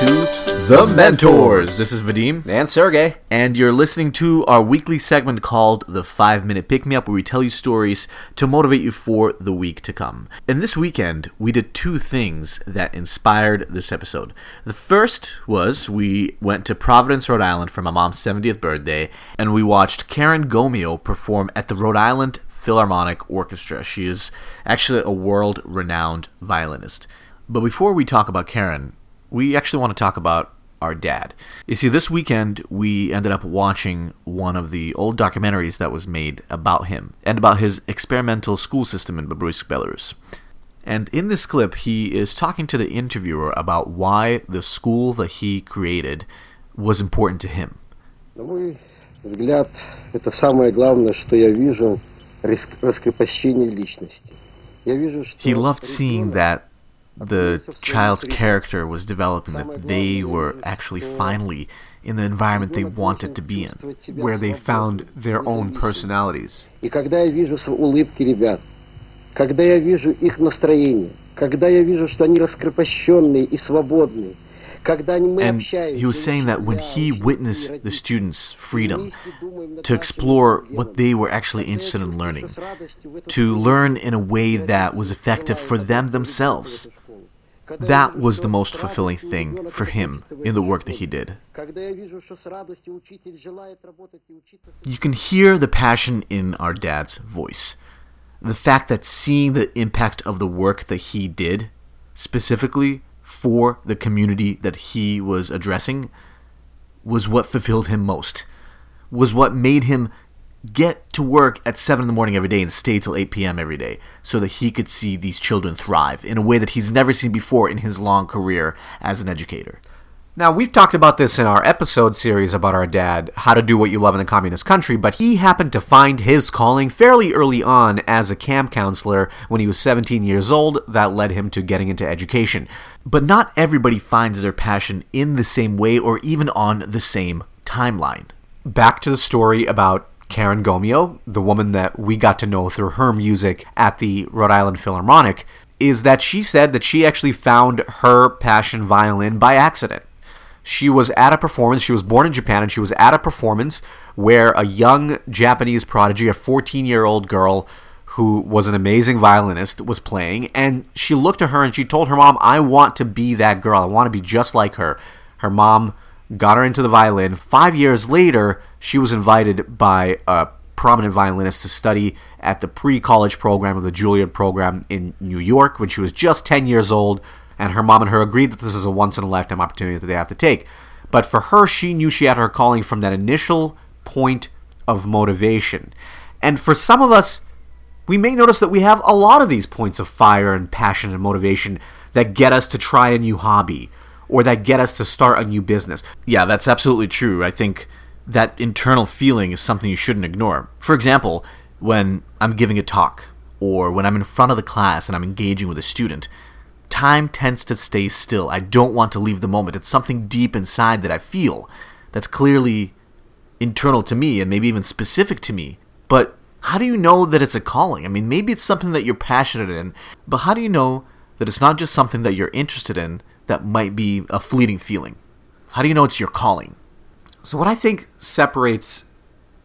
[0.00, 0.06] to
[0.66, 1.76] The Mentors.
[1.76, 2.48] This is Vadim.
[2.48, 3.16] And Sergey.
[3.30, 7.16] And you're listening to our weekly segment called The 5 Minute Pick Me Up, where
[7.16, 10.26] we tell you stories to motivate you for the week to come.
[10.48, 14.32] And this weekend, we did two things that inspired this episode.
[14.64, 19.52] The first was we went to Providence, Rhode Island for my mom's 70th birthday, and
[19.52, 23.84] we watched Karen Gomyo perform at the Rhode Island Philharmonic Orchestra.
[23.84, 24.32] She is
[24.64, 27.06] actually a world renowned violinist.
[27.50, 28.94] But before we talk about Karen,
[29.29, 31.33] we actually want to talk about our dad.
[31.67, 36.07] You see, this weekend we ended up watching one of the old documentaries that was
[36.07, 40.13] made about him and about his experimental school system in Babruysk, Belarus.
[40.85, 45.31] And in this clip, he is talking to the interviewer about why the school that
[45.41, 46.25] he created
[46.75, 47.79] was important to him.
[48.35, 48.77] На мой
[49.23, 49.69] взгляд,
[50.13, 51.99] это самое главное, что я вижу,
[52.43, 54.33] рас- раскрепощение личности.
[54.83, 56.61] Я вижу, что He loved seeing ребенок that
[57.17, 61.67] the child's character was developing, that they were actually finally
[62.03, 63.95] in the environment they wanted to be in.
[64.15, 66.67] Where they found their own personalities.
[66.81, 68.59] И когда я вижу с- улыбки ребят,
[69.33, 74.35] когда я вижу их настроение, когда я вижу, что они раскрепощенные и свободные,
[74.83, 77.91] когда они- мы And общаемся, he was saying that when he учителя, witnessed учитель, the
[77.91, 81.75] students' freedom вместе думаем над to нашим explore делом, what they were actually когда я
[81.75, 84.57] interested in чувствую, learning, что с радостью в эту to школу learn in a way
[84.57, 86.87] приходят, that was effective for them открывают themselves,
[87.78, 91.36] that was the most fulfilling thing for him in the work that he did.
[94.84, 97.76] You can hear the passion in our dad's voice.
[98.42, 101.70] The fact that seeing the impact of the work that he did,
[102.14, 106.10] specifically for the community that he was addressing,
[107.04, 108.46] was what fulfilled him most,
[109.10, 110.10] was what made him
[110.72, 113.58] get to work at 7 in the morning every day and stay till 8 p.m.
[113.58, 116.92] every day so that he could see these children thrive in a way that he's
[116.92, 119.80] never seen before in his long career as an educator.
[120.36, 123.76] Now, we've talked about this in our episode series about our dad, How to Do
[123.76, 127.32] What You Love in a Communist Country, but he happened to find his calling fairly
[127.32, 130.78] early on as a camp counselor when he was 17 years old.
[130.86, 132.68] That led him to getting into education.
[133.04, 137.42] But not everybody finds their passion in the same way or even on the same
[137.64, 138.26] timeline.
[138.64, 142.90] Back to the story about Karen Gomyo, the woman that we got to know through
[142.90, 145.44] her music at the Rhode Island Philharmonic,
[145.78, 150.04] is that she said that she actually found her passion violin by accident.
[150.62, 153.18] She was at a performance, she was born in Japan, and she was at a
[153.18, 153.82] performance
[154.14, 157.66] where a young Japanese prodigy, a 14 year old girl
[158.14, 160.48] who was an amazing violinist, was playing.
[160.48, 163.60] And she looked at her and she told her mom, I want to be that
[163.60, 163.82] girl.
[163.82, 164.98] I want to be just like her.
[165.38, 165.94] Her mom
[166.36, 167.34] got her into the violin.
[167.34, 173.00] Five years later, she was invited by a prominent violinist to study at the pre
[173.00, 176.90] college program of the Juilliard program in New York when she was just 10 years
[176.90, 177.20] old.
[177.58, 179.98] And her mom and her agreed that this is a once in a lifetime opportunity
[179.98, 180.66] that they have to take.
[181.10, 184.48] But for her, she knew she had her calling from that initial point
[184.88, 185.92] of motivation.
[186.40, 187.44] And for some of us,
[188.06, 191.12] we may notice that we have a lot of these points of fire and passion
[191.12, 191.78] and motivation
[192.12, 193.90] that get us to try a new hobby
[194.30, 196.02] or that get us to start a new business.
[196.24, 197.44] Yeah, that's absolutely true.
[197.44, 197.88] I think
[198.26, 200.70] that internal feeling is something you shouldn't ignore.
[200.78, 201.44] For example,
[201.80, 203.24] when I'm giving a talk
[203.58, 206.28] or when I'm in front of the class and I'm engaging with a student,
[206.88, 208.48] time tends to stay still.
[208.48, 209.76] I don't want to leave the moment.
[209.76, 211.68] It's something deep inside that I feel
[212.12, 212.94] that's clearly
[213.58, 215.78] internal to me and maybe even specific to me.
[216.08, 218.04] But how do you know that it's a calling?
[218.04, 219.94] I mean, maybe it's something that you're passionate in,
[220.28, 221.04] but how do you know
[221.38, 225.16] that it's not just something that you're interested in that might be a fleeting feeling?
[225.70, 226.76] How do you know it's your calling?
[227.42, 229.06] So, what I think separates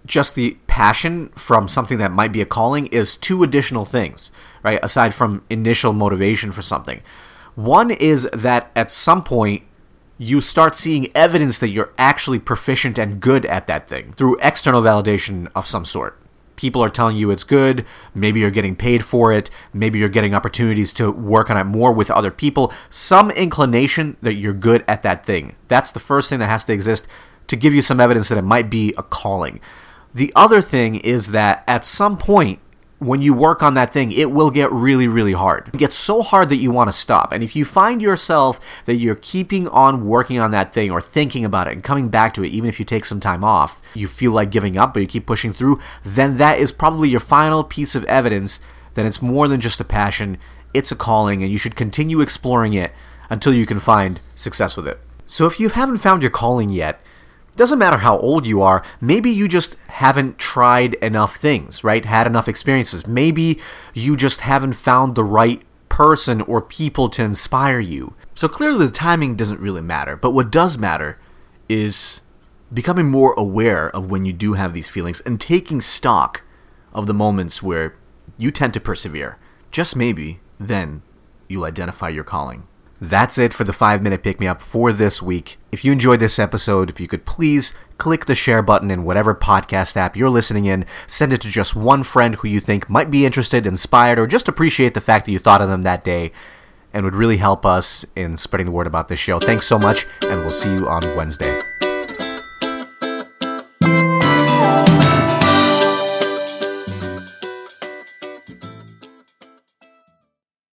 [0.05, 4.31] just the passion from something that might be a calling is two additional things,
[4.63, 4.79] right?
[4.83, 7.01] Aside from initial motivation for something.
[7.55, 9.63] One is that at some point,
[10.17, 14.81] you start seeing evidence that you're actually proficient and good at that thing through external
[14.81, 16.17] validation of some sort.
[16.55, 20.33] People are telling you it's good, maybe you're getting paid for it, maybe you're getting
[20.33, 25.03] opportunities to work on it more with other people, some inclination that you're good at
[25.03, 25.55] that thing.
[25.67, 27.07] That's the first thing that has to exist
[27.47, 29.59] to give you some evidence that it might be a calling.
[30.13, 32.59] The other thing is that at some point,
[33.05, 35.69] when you work on that thing, it will get really, really hard.
[35.73, 37.31] It gets so hard that you want to stop.
[37.31, 41.45] And if you find yourself that you're keeping on working on that thing or thinking
[41.45, 44.07] about it and coming back to it, even if you take some time off, you
[44.07, 47.63] feel like giving up, but you keep pushing through, then that is probably your final
[47.63, 48.59] piece of evidence
[48.95, 50.37] that it's more than just a passion,
[50.73, 52.91] it's a calling, and you should continue exploring it
[53.29, 54.99] until you can find success with it.
[55.25, 57.01] So if you haven't found your calling yet,
[57.55, 62.03] doesn't matter how old you are, maybe you just haven't tried enough things, right?
[62.03, 63.07] Had enough experiences.
[63.07, 63.59] Maybe
[63.93, 68.13] you just haven't found the right person or people to inspire you.
[68.33, 70.17] So clearly, the timing doesn't really matter.
[70.17, 71.17] But what does matter
[71.69, 72.21] is
[72.73, 76.41] becoming more aware of when you do have these feelings and taking stock
[76.93, 77.95] of the moments where
[78.37, 79.37] you tend to persevere.
[79.71, 81.01] Just maybe then
[81.47, 82.67] you'll identify your calling.
[83.01, 85.57] That's it for the 5 minute pick me up for this week.
[85.71, 89.35] If you enjoyed this episode, if you could please click the share button in whatever
[89.35, 93.11] podcast app you're listening in, send it to just one friend who you think might
[93.11, 96.31] be interested, inspired, or just appreciate the fact that you thought of them that day
[96.93, 99.37] and would really help us in spreading the word about this show.
[99.39, 101.74] Thanks so much, and we'll see you on Wednesday.